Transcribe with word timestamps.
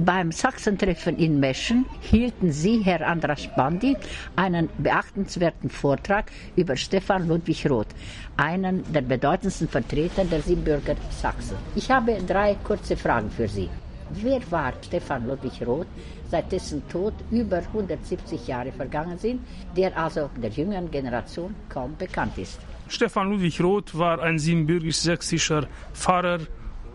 Beim 0.00 0.30
Sachsentreffen 0.30 1.18
in 1.18 1.40
Meschen 1.40 1.84
hielten 2.00 2.52
Sie, 2.52 2.82
Herr 2.84 3.04
Andras 3.04 3.48
Bandi, 3.56 3.96
einen 4.36 4.68
beachtenswerten 4.78 5.70
Vortrag 5.70 6.30
über 6.54 6.76
Stefan 6.76 7.26
Ludwig 7.26 7.68
Roth, 7.68 7.88
einen 8.36 8.84
der 8.92 9.02
bedeutendsten 9.02 9.68
Vertreter 9.68 10.24
der 10.24 10.40
Siebenbürger 10.40 10.94
Sachsen. 11.10 11.56
Ich 11.74 11.90
habe 11.90 12.16
drei 12.24 12.54
kurze 12.62 12.96
Fragen 12.96 13.28
für 13.28 13.48
Sie. 13.48 13.68
Wer 14.10 14.40
war 14.52 14.72
Stefan 14.82 15.26
Ludwig 15.26 15.66
Roth, 15.66 15.88
seit 16.30 16.52
dessen 16.52 16.88
Tod 16.88 17.14
über 17.32 17.58
170 17.58 18.46
Jahre 18.46 18.70
vergangen 18.70 19.18
sind, 19.18 19.40
der 19.76 19.98
also 19.98 20.30
der 20.40 20.50
jüngeren 20.50 20.92
Generation 20.92 21.56
kaum 21.68 21.96
bekannt 21.98 22.38
ist? 22.38 22.60
Stefan 22.86 23.30
Ludwig 23.30 23.60
Roth 23.60 23.98
war 23.98 24.22
ein 24.22 24.38
siebenbürgisch-sächsischer 24.38 25.66
Pfarrer, 25.92 26.38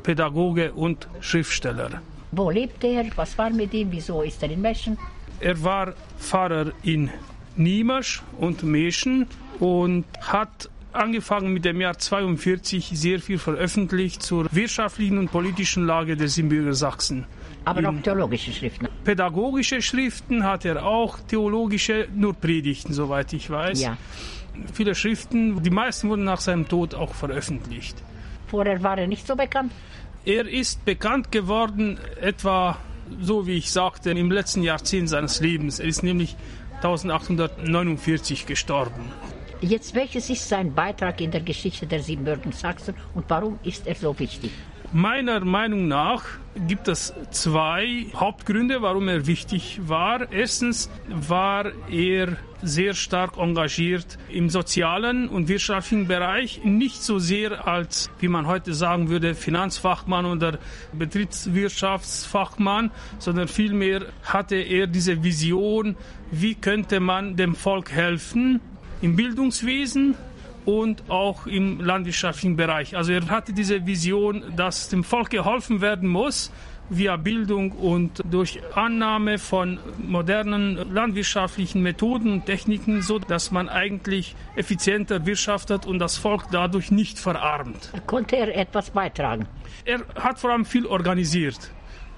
Pädagoge 0.03 0.71
und 0.71 1.09
Schriftsteller. 1.19 2.01
Wo 2.35 2.49
lebte 2.49 2.87
er? 2.87 3.05
Was 3.15 3.37
war 3.37 3.51
mit 3.51 3.73
ihm? 3.73 3.91
Wieso 3.91 4.23
ist 4.23 4.41
er 4.41 4.49
in 4.49 4.61
Meschen? 4.61 4.97
Er 5.39 5.61
war 5.63 5.93
Pfarrer 6.17 6.71
in 6.81 7.11
Niemersch 7.55 8.23
und 8.39 8.63
Meschen 8.63 9.27
und 9.59 10.05
hat 10.19 10.69
angefangen 10.93 11.53
mit 11.53 11.65
dem 11.65 11.81
Jahr 11.81 11.97
42 11.97 12.91
sehr 12.93 13.19
viel 13.19 13.37
veröffentlicht 13.37 14.23
zur 14.23 14.47
wirtschaftlichen 14.51 15.17
und 15.17 15.31
politischen 15.31 15.85
Lage 15.85 16.15
der 16.15 16.27
Siebenbürger 16.27 16.73
Sachsen. 16.73 17.25
Aber 17.65 17.79
in 17.79 17.85
auch 17.85 18.01
theologische 18.01 18.51
Schriften. 18.51 18.87
Pädagogische 19.03 19.81
Schriften 19.81 20.43
hat 20.43 20.65
er 20.65 20.85
auch, 20.85 21.19
theologische 21.19 22.07
nur 22.15 22.33
Predigten, 22.33 22.93
soweit 22.93 23.31
ich 23.33 23.49
weiß. 23.49 23.81
Ja. 23.81 23.97
Viele 24.73 24.95
Schriften, 24.95 25.61
die 25.63 25.69
meisten 25.69 26.09
wurden 26.09 26.23
nach 26.23 26.41
seinem 26.41 26.67
Tod 26.67 26.93
auch 26.93 27.13
veröffentlicht. 27.13 27.95
Vorher 28.47 28.83
war 28.83 28.97
er 28.97 29.07
nicht 29.07 29.25
so 29.25 29.35
bekannt? 29.35 29.71
Er 30.25 30.47
ist 30.47 30.85
bekannt 30.85 31.33
geworden 31.33 31.99
etwa, 32.21 32.77
so 33.19 33.45
wie 33.45 33.57
ich 33.57 33.71
sagte, 33.71 34.11
im 34.11 34.31
letzten 34.31 34.63
Jahrzehnt 34.63 35.09
seines 35.09 35.41
Lebens. 35.41 35.79
Er 35.79 35.87
ist 35.87 36.01
nämlich 36.01 36.37
1849 36.77 38.45
gestorben. 38.45 39.11
Jetzt, 39.59 39.95
welches 39.95 40.29
ist 40.29 40.47
sein 40.47 40.73
Beitrag 40.73 41.19
in 41.19 41.31
der 41.31 41.41
Geschichte 41.41 41.87
der 41.87 42.01
Siebenbürgen 42.01 42.53
Sachsen 42.53 42.95
und 43.13 43.25
warum 43.29 43.59
ist 43.63 43.85
er 43.85 43.95
so 43.95 44.17
wichtig? 44.17 44.51
Meiner 44.95 45.43
Meinung 45.43 45.87
nach 45.87 46.23
gibt 46.67 46.87
es 46.87 47.15
zwei 47.31 48.05
Hauptgründe, 48.13 48.83
warum 48.83 49.07
er 49.07 49.25
wichtig 49.25 49.79
war. 49.87 50.31
Erstens 50.31 50.87
war 51.09 51.71
er 51.89 52.37
sehr 52.61 52.93
stark 52.93 53.39
engagiert 53.39 54.19
im 54.29 54.51
sozialen 54.51 55.29
und 55.29 55.47
wirtschaftlichen 55.47 56.07
Bereich, 56.07 56.63
nicht 56.63 57.01
so 57.01 57.17
sehr 57.17 57.67
als, 57.67 58.11
wie 58.19 58.27
man 58.27 58.45
heute 58.45 58.75
sagen 58.75 59.09
würde, 59.09 59.33
Finanzfachmann 59.33 60.27
oder 60.27 60.59
Betriebswirtschaftsfachmann, 60.91 62.91
sondern 63.17 63.47
vielmehr 63.47 64.05
hatte 64.21 64.57
er 64.57 64.85
diese 64.85 65.23
Vision, 65.23 65.95
wie 66.29 66.53
könnte 66.53 66.99
man 66.99 67.35
dem 67.35 67.55
Volk 67.55 67.91
helfen 67.91 68.59
im 69.01 69.15
Bildungswesen, 69.15 70.13
und 70.65 71.09
auch 71.09 71.47
im 71.47 71.79
landwirtschaftlichen 71.79 72.55
Bereich. 72.55 72.95
Also 72.95 73.11
er 73.11 73.27
hatte 73.29 73.53
diese 73.53 73.85
Vision, 73.85 74.43
dass 74.55 74.89
dem 74.89 75.03
Volk 75.03 75.29
geholfen 75.29 75.81
werden 75.81 76.09
muss 76.09 76.51
via 76.89 77.15
Bildung 77.15 77.71
und 77.71 78.21
durch 78.29 78.59
Annahme 78.75 79.37
von 79.37 79.79
modernen 79.97 80.93
landwirtschaftlichen 80.93 81.81
Methoden 81.81 82.31
und 82.31 82.45
Techniken, 82.45 83.01
so 83.01 83.19
dass 83.19 83.51
man 83.51 83.69
eigentlich 83.69 84.35
effizienter 84.55 85.25
wirtschaftet 85.25 85.85
und 85.85 85.99
das 85.99 86.17
Volk 86.17 86.43
dadurch 86.51 86.91
nicht 86.91 87.19
verarmt. 87.19 87.91
Konnte 88.05 88.35
er 88.35 88.55
etwas 88.55 88.91
beitragen? 88.91 89.47
Er 89.85 90.01
hat 90.15 90.39
vor 90.39 90.51
allem 90.51 90.65
viel 90.65 90.85
organisiert. 90.85 91.71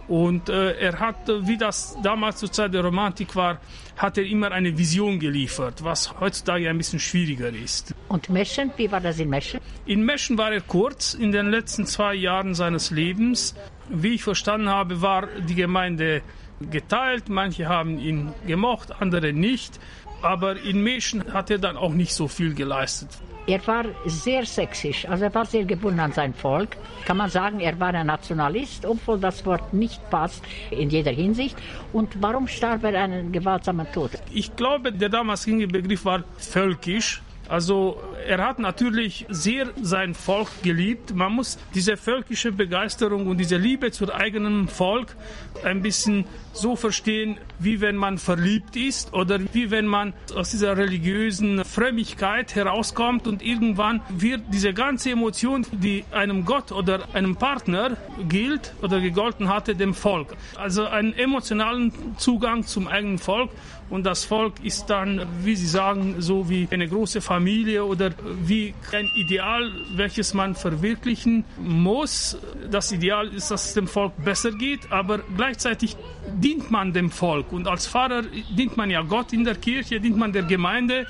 Und 0.08 0.50
äh, 0.50 0.74
er 0.74 1.00
hat, 1.00 1.28
wie 1.28 1.58
das 1.58 1.98
damals 2.04 2.38
zur 2.38 2.52
Zeit 2.52 2.74
der 2.74 2.84
Romantik 2.84 3.36
war, 3.36 3.60
hat 3.98 4.18
er 4.18 4.26
immer 4.26 4.52
eine 4.52 4.78
Vision 4.78 5.20
geliefert, 5.20 5.84
was 5.84 6.20
heutzutage 6.20 6.70
ein 6.70 6.78
bisschen 6.78 7.00
schwieriger 7.00 7.50
ist. 7.50 7.94
Und 8.10 8.30
Meschen, 8.30 8.72
wie 8.78 8.92
war 8.92 9.02
das 9.02 9.20
in 9.20 9.30
Meschen? 9.30 9.60
In 9.86 10.04
Meschen 10.04 10.38
war 10.38 10.52
er 10.52 10.62
kurz, 10.62 11.14
in 11.14 11.32
den 11.32 11.48
letzten 11.50 11.86
zwei 11.86 12.14
Jahren 12.14 12.54
seines 12.54 12.92
Lebens. 12.92 13.56
Wie 13.90 14.16
ich 14.16 14.24
verstanden 14.24 14.70
habe, 14.70 15.02
war 15.02 15.28
die 15.28 15.56
Gemeinde 15.56 16.22
geteilt. 16.60 17.30
Manche 17.30 17.68
haben 17.68 18.00
ihn 18.00 18.34
gemocht, 18.46 19.02
andere 19.02 19.34
nicht. 19.34 19.80
Aber 20.26 20.60
in 20.60 20.82
Meschen 20.82 21.24
hat 21.32 21.52
er 21.52 21.60
dann 21.60 21.78
auch 21.78 21.94
nicht 21.94 22.12
so 22.12 22.28
viel 22.28 22.56
geleistet. 22.56 23.10
Er 23.46 23.62
war 23.68 23.86
sehr 24.06 24.44
sächsisch, 24.44 25.08
also 25.08 25.26
er 25.26 25.36
war 25.36 25.46
sehr 25.46 25.66
gebunden 25.66 26.00
an 26.00 26.14
sein 26.14 26.34
Volk. 26.34 26.78
Kann 27.06 27.18
man 27.18 27.30
sagen, 27.30 27.60
er 27.60 27.80
war 27.80 27.94
ein 27.94 28.08
Nationalist, 28.08 28.88
obwohl 28.88 29.20
das 29.20 29.46
Wort 29.46 29.72
nicht 29.72 30.02
passt 30.10 30.44
in 30.72 30.90
jeder 30.90 31.12
Hinsicht. 31.12 31.56
Und 31.94 32.20
warum 32.24 32.48
starb 32.48 32.84
er 32.86 33.00
einen 33.00 33.32
gewaltsamen 33.32 33.86
Tod? 33.94 34.10
Ich 34.34 34.56
glaube, 34.56 34.92
der 34.92 35.10
damals 35.10 35.46
gängige 35.46 35.68
Begriff 35.68 36.06
war 36.06 36.24
völkisch. 36.40 37.22
Also 37.48 38.02
er 38.26 38.44
hat 38.44 38.60
natürlich 38.60 39.26
sehr 39.30 39.68
sein 39.82 40.14
Volk 40.14 40.50
geliebt. 40.64 41.14
Man 41.14 41.34
muss 41.34 41.58
diese 41.74 41.96
völkische 41.96 42.52
Begeisterung 42.52 43.28
und 43.28 43.38
diese 43.38 43.58
Liebe 43.58 43.92
zu 43.92 44.14
eigenem 44.14 44.68
Volk 44.68 45.16
ein 45.64 45.82
bisschen 45.82 46.26
so 46.54 46.76
verstehen, 46.76 47.38
wie 47.60 47.82
wenn 47.82 47.96
man 47.96 48.18
verliebt 48.18 48.76
ist 48.76 49.14
oder 49.14 49.40
wie 49.54 49.72
wenn 49.72 49.86
man 49.86 50.14
aus 50.34 50.52
dieser 50.52 50.78
religiösen 50.78 51.64
Frömmigkeit 51.64 52.56
herauskommt 52.56 53.28
und 53.28 53.42
irgendwann 53.42 54.02
wird 54.10 54.42
diese 54.52 54.74
ganze 54.74 55.12
Emotion, 55.12 55.66
die 55.72 56.06
einem 56.12 56.46
Gott 56.46 56.72
oder 56.72 57.14
einem 57.14 57.36
Partner 57.36 57.98
gilt 58.28 58.74
oder 58.82 59.00
gegolten 59.00 59.50
hatte, 59.50 59.76
dem 59.76 59.94
Volk. 59.94 60.36
Also 60.56 60.86
einen 60.86 61.14
emotionalen 61.14 61.92
Zugang 62.18 62.66
zum 62.66 62.88
eigenen 62.88 63.18
Volk 63.18 63.52
und 63.90 64.06
das 64.06 64.26
Volk 64.26 64.64
ist 64.64 64.90
dann, 64.90 65.26
wie 65.44 65.56
Sie 65.56 65.68
sagen, 65.68 66.16
so 66.20 66.50
wie 66.50 66.68
eine 66.72 66.88
große 66.88 67.22
Familie 67.22 67.86
oder 67.86 68.12
wie 68.24 68.74
ein 68.92 69.10
Ideal, 69.16 69.72
welches 69.96 70.34
man 70.34 70.56
verwirklichen 70.56 71.44
muss. 71.58 72.38
Das 72.70 72.92
Ideal 72.92 73.28
ist, 73.28 73.52
dass 73.52 73.66
es 73.66 73.74
dem 73.74 73.88
Volk 73.88 74.14
besser 74.24 74.52
geht, 74.52 74.92
aber 74.92 75.20
gleichzeitig 75.36 75.96
dient 76.34 76.72
man 76.72 76.94
dem 76.94 77.12
Volk. 77.12 77.52
Und 77.52 77.68
als 77.68 77.88
Pfarrer 77.88 78.24
dient 78.58 78.78
man 78.78 78.90
ja 78.90 79.02
Gott 79.02 79.34
in 79.34 79.44
der 79.44 79.56
Kirche, 79.56 80.00
dient 80.00 80.18
man 80.18 80.32
der 80.32 80.44
Gemeinde. 80.44 81.08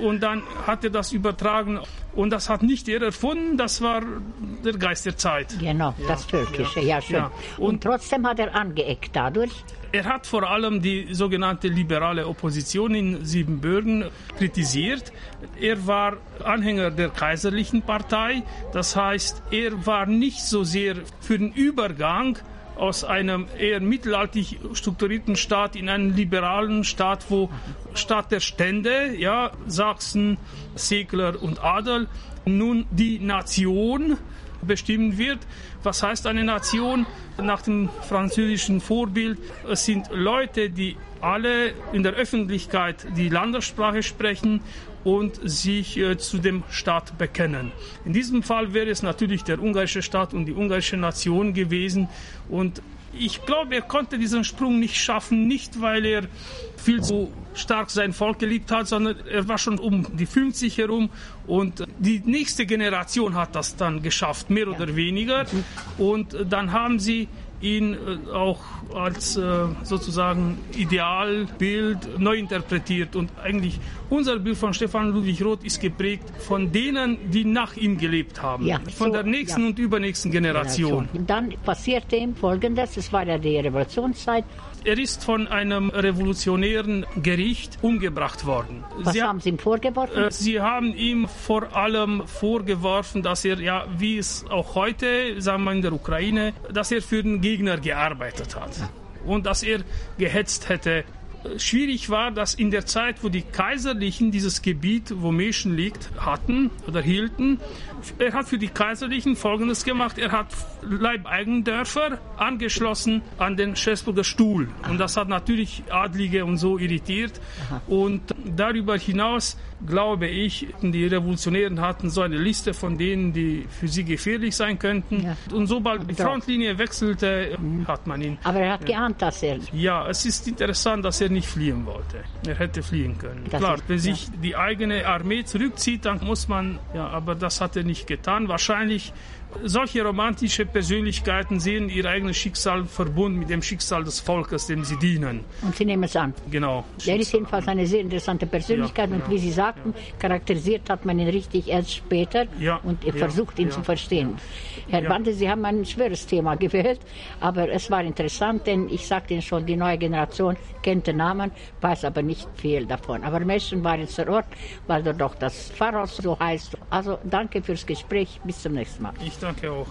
Und 0.00 0.22
dann 0.22 0.42
hat 0.66 0.84
er 0.84 0.90
das 0.90 1.12
übertragen. 1.12 1.80
Und 2.14 2.30
das 2.30 2.48
hat 2.48 2.62
nicht 2.62 2.88
er 2.88 3.02
erfunden, 3.02 3.56
das 3.56 3.80
war 3.80 4.02
der 4.64 4.74
Geist 4.74 5.06
der 5.06 5.16
Zeit. 5.16 5.56
Genau, 5.58 5.94
das 6.06 6.24
Völkische, 6.26 6.80
ja, 6.80 6.96
ja 6.96 7.02
schön. 7.02 7.16
Ja. 7.16 7.30
Und, 7.56 7.64
und 7.64 7.82
trotzdem 7.82 8.26
hat 8.26 8.38
er 8.38 8.54
angeeckt 8.54 9.10
dadurch. 9.14 9.52
Er 9.92 10.04
hat 10.04 10.26
vor 10.26 10.48
allem 10.48 10.80
die 10.80 11.12
sogenannte 11.12 11.68
liberale 11.68 12.26
Opposition 12.26 12.94
in 12.94 13.24
Siebenbürgen 13.26 14.06
kritisiert. 14.38 15.12
Er 15.60 15.86
war 15.86 16.16
Anhänger 16.46 16.90
der 16.90 17.08
kaiserlichen 17.08 17.82
Partei. 17.82 18.42
Das 18.72 18.96
heißt, 18.96 19.42
er 19.50 19.86
war 19.86 20.06
nicht 20.06 20.40
so 20.40 20.64
sehr 20.64 20.96
für 21.20 21.38
den 21.38 21.52
Übergang 21.52 22.38
aus 22.76 23.04
einem 23.04 23.46
eher 23.58 23.80
mittelalterlich 23.80 24.58
strukturierten 24.72 25.36
Staat 25.36 25.76
in 25.76 25.88
einen 25.88 26.16
liberalen 26.16 26.84
Staat, 26.84 27.30
wo 27.30 27.50
Staat 27.94 28.32
der 28.32 28.40
Stände, 28.40 29.14
ja, 29.16 29.52
Sachsen, 29.66 30.38
Segler 30.74 31.40
und 31.42 31.62
Adel, 31.62 32.08
nun 32.44 32.86
die 32.90 33.18
Nation 33.18 34.16
bestimmen 34.62 35.18
wird. 35.18 35.38
Was 35.82 36.02
heißt 36.02 36.26
eine 36.26 36.44
Nation? 36.44 37.06
Nach 37.38 37.62
dem 37.62 37.88
französischen 38.08 38.80
Vorbild, 38.80 39.38
es 39.68 39.84
sind 39.84 40.08
Leute, 40.12 40.70
die 40.70 40.96
alle 41.20 41.72
in 41.92 42.02
der 42.02 42.12
Öffentlichkeit 42.12 43.06
die 43.16 43.28
Landessprache 43.28 44.02
sprechen 44.02 44.60
und 45.04 45.40
sich 45.42 45.98
äh, 45.98 46.16
zu 46.16 46.38
dem 46.38 46.62
Staat 46.70 47.18
bekennen. 47.18 47.72
In 48.04 48.12
diesem 48.12 48.42
Fall 48.42 48.72
wäre 48.74 48.90
es 48.90 49.02
natürlich 49.02 49.42
der 49.44 49.60
ungarische 49.60 50.02
Staat 50.02 50.34
und 50.34 50.46
die 50.46 50.52
ungarische 50.52 50.96
Nation 50.96 51.54
gewesen 51.54 52.08
und 52.48 52.82
ich 53.18 53.44
glaube, 53.44 53.74
er 53.74 53.82
konnte 53.82 54.18
diesen 54.18 54.44
Sprung 54.44 54.78
nicht 54.78 54.96
schaffen, 54.96 55.46
nicht 55.46 55.80
weil 55.80 56.04
er 56.04 56.22
viel 56.76 57.02
zu 57.02 57.32
stark 57.54 57.90
sein 57.90 58.12
Volk 58.12 58.38
geliebt 58.38 58.70
hat, 58.70 58.88
sondern 58.88 59.16
er 59.26 59.46
war 59.48 59.58
schon 59.58 59.78
um 59.78 60.16
die 60.16 60.26
50 60.26 60.78
herum 60.78 61.10
und 61.46 61.86
die 61.98 62.22
nächste 62.24 62.66
Generation 62.66 63.34
hat 63.34 63.54
das 63.54 63.76
dann 63.76 64.02
geschafft, 64.02 64.50
mehr 64.50 64.68
oder 64.68 64.96
weniger. 64.96 65.44
Und 65.98 66.36
dann 66.48 66.72
haben 66.72 66.98
sie 66.98 67.28
ihn 67.62 67.94
äh, 67.94 68.30
auch 68.30 68.60
als 68.94 69.36
äh, 69.36 69.66
sozusagen 69.84 70.58
Idealbild 70.76 72.18
neu 72.18 72.36
interpretiert. 72.36 73.16
Und 73.16 73.30
eigentlich 73.42 73.80
unser 74.10 74.38
Bild 74.38 74.56
von 74.56 74.74
Stefan 74.74 75.12
Ludwig 75.12 75.42
Roth 75.42 75.64
ist 75.64 75.80
geprägt 75.80 76.24
von 76.38 76.70
denen, 76.72 77.30
die 77.30 77.44
nach 77.44 77.76
ihm 77.76 77.96
gelebt 77.96 78.42
haben. 78.42 78.66
Ja, 78.66 78.80
von 78.94 79.08
so, 79.08 79.12
der 79.14 79.22
nächsten 79.22 79.62
ja. 79.62 79.66
und 79.68 79.78
übernächsten 79.78 80.30
Generation. 80.30 81.08
Generation. 81.12 81.26
Dann 81.26 81.54
passierte 81.64 82.16
ihm 82.16 82.34
Folgendes, 82.34 82.96
es 82.96 83.12
war 83.12 83.26
ja 83.26 83.38
die 83.38 83.56
Revolutionszeit 83.56 84.44
er 84.84 84.98
ist 84.98 85.24
von 85.24 85.48
einem 85.48 85.90
revolutionären 85.90 87.06
Gericht 87.22 87.78
umgebracht 87.82 88.46
worden. 88.46 88.84
Was 88.98 89.12
Sie 89.12 89.22
haben 89.22 89.40
Sie 89.40 89.50
ihm 89.50 89.58
vorgeworfen? 89.58 90.24
Äh, 90.24 90.30
Sie 90.30 90.60
haben 90.60 90.94
ihm 90.94 91.28
vor 91.28 91.74
allem 91.76 92.26
vorgeworfen, 92.26 93.22
dass 93.22 93.44
er, 93.44 93.60
ja, 93.60 93.86
wie 93.98 94.18
es 94.18 94.44
auch 94.50 94.74
heute, 94.74 95.40
sagen 95.40 95.64
wir 95.64 95.72
in 95.72 95.82
der 95.82 95.92
Ukraine, 95.92 96.52
dass 96.72 96.92
er 96.92 97.02
für 97.02 97.22
den 97.22 97.40
Gegner 97.40 97.78
gearbeitet 97.78 98.56
hat. 98.56 98.70
und 99.24 99.46
dass 99.46 99.62
er 99.62 99.80
gehetzt 100.18 100.68
hätte 100.68 101.04
schwierig 101.56 102.10
war, 102.10 102.30
dass 102.30 102.54
in 102.54 102.70
der 102.70 102.86
Zeit, 102.86 103.22
wo 103.22 103.28
die 103.28 103.42
Kaiserlichen 103.42 104.30
dieses 104.30 104.62
Gebiet, 104.62 105.12
wo 105.16 105.32
Meschen 105.32 105.76
liegt, 105.76 106.10
hatten 106.18 106.70
oder 106.86 107.00
hielten, 107.00 107.60
er 108.18 108.32
hat 108.32 108.48
für 108.48 108.58
die 108.58 108.68
Kaiserlichen 108.68 109.36
Folgendes 109.36 109.84
gemacht. 109.84 110.18
Er 110.18 110.32
hat 110.32 110.48
Leibeigendörfer 110.82 112.18
angeschlossen 112.36 113.22
an 113.38 113.56
den 113.56 113.76
Schäßburger 113.76 114.24
Stuhl. 114.24 114.68
Und 114.88 114.98
das 114.98 115.16
hat 115.16 115.28
natürlich 115.28 115.84
Adlige 115.90 116.44
und 116.44 116.56
so 116.56 116.78
irritiert. 116.78 117.40
Und 117.86 118.34
darüber 118.44 118.96
hinaus 118.96 119.56
glaube 119.86 120.26
ich, 120.26 120.68
die 120.80 121.06
Revolutionären 121.06 121.80
hatten 121.80 122.10
so 122.10 122.22
eine 122.22 122.36
Liste 122.36 122.74
von 122.74 122.98
denen, 122.98 123.32
die 123.32 123.66
für 123.68 123.88
sie 123.88 124.04
gefährlich 124.04 124.54
sein 124.56 124.78
könnten. 124.78 125.24
Ja. 125.24 125.36
Und 125.52 125.66
sobald 125.66 126.08
die 126.08 126.14
Frontlinie 126.14 126.78
wechselte, 126.78 127.56
mhm. 127.58 127.86
hat 127.86 128.06
man 128.06 128.22
ihn. 128.22 128.38
Aber 128.44 128.60
er 128.60 128.74
hat 128.74 128.86
geahnt, 128.86 129.20
dass 129.20 129.42
er. 129.42 129.58
Ja, 129.72 130.08
es 130.08 130.24
ist 130.24 130.48
interessant, 130.48 131.04
dass 131.04 131.20
er 131.20 131.30
nicht 131.32 131.48
fliehen 131.48 131.86
wollte. 131.86 132.24
Er 132.46 132.58
hätte 132.58 132.82
fliehen 132.82 133.18
können. 133.18 133.46
Das 133.50 133.60
Klar, 133.60 133.78
wenn 133.86 133.98
sich 133.98 134.26
ja. 134.26 134.32
die 134.42 134.56
eigene 134.56 135.06
Armee 135.06 135.44
zurückzieht, 135.44 136.04
dann 136.04 136.24
muss 136.24 136.48
man, 136.48 136.78
ja, 136.94 137.06
aber 137.08 137.34
das 137.34 137.60
hat 137.60 137.76
er 137.76 137.84
nicht 137.84 138.06
getan. 138.06 138.48
Wahrscheinlich 138.48 139.12
solche 139.64 140.04
romantische 140.04 140.66
Persönlichkeiten 140.66 141.60
sehen 141.60 141.88
ihr 141.88 142.06
eigenes 142.06 142.36
Schicksal 142.36 142.84
verbunden 142.84 143.38
mit 143.38 143.50
dem 143.50 143.62
Schicksal 143.62 144.04
des 144.04 144.20
Volkes, 144.20 144.66
dem 144.66 144.84
sie 144.84 144.96
dienen. 144.98 145.44
Und 145.62 145.76
sie 145.76 145.84
nehmen 145.84 146.04
es 146.04 146.16
an. 146.16 146.34
Genau. 146.50 146.84
Er 147.06 147.16
ist 147.16 147.32
jedenfalls 147.32 147.68
eine 147.68 147.86
sehr 147.86 148.00
interessante 148.00 148.46
Persönlichkeit 148.46 149.10
ja, 149.10 149.16
und 149.16 149.30
wie 149.30 149.38
Sie 149.38 149.52
sagten, 149.52 149.94
ja. 149.96 150.02
charakterisiert 150.18 150.88
hat 150.88 151.04
man 151.04 151.18
ihn 151.18 151.28
richtig 151.28 151.68
erst 151.68 151.94
später 151.94 152.46
ja, 152.58 152.76
und 152.82 153.04
versucht 153.04 153.58
ihn 153.58 153.70
zu 153.70 153.82
verstehen. 153.82 154.36
Herr 154.88 155.02
Bande, 155.02 155.32
Sie 155.32 155.48
haben 155.48 155.64
ein 155.64 155.84
schweres 155.84 156.26
Thema 156.26 156.54
gewählt, 156.62 157.00
aber 157.40 157.70
es 157.70 157.90
war 157.90 158.02
interessant, 158.02 158.66
denn 158.66 158.88
ich 158.88 159.06
sagte 159.06 159.34
Ihnen 159.34 159.42
schon, 159.42 159.66
die 159.66 159.76
neue 159.76 159.98
Generation 159.98 160.56
kennt 160.82 161.06
den 161.06 161.18
Namen, 161.22 161.48
weiß 161.80 162.04
aber 162.10 162.22
nicht 162.22 162.48
viel 162.62 162.82
davon. 162.94 163.18
Aber 163.28 163.40
Menschen 163.52 163.78
waren 163.84 164.06
vor 164.06 164.28
Ort, 164.36 164.50
weil 164.88 165.02
dort 165.06 165.20
doch 165.24 165.34
das 165.44 165.54
Pfarrhaus 165.76 166.16
so 166.16 166.32
heißt. 166.38 166.70
Also 166.90 167.18
danke 167.24 167.56
fürs 167.66 167.84
Gespräch, 167.92 168.30
bis 168.44 168.56
zum 168.62 168.72
nächsten 168.74 169.02
Mal. 169.04 169.14
Ich 169.28 169.38
danke 169.38 169.66
auch. 169.70 169.80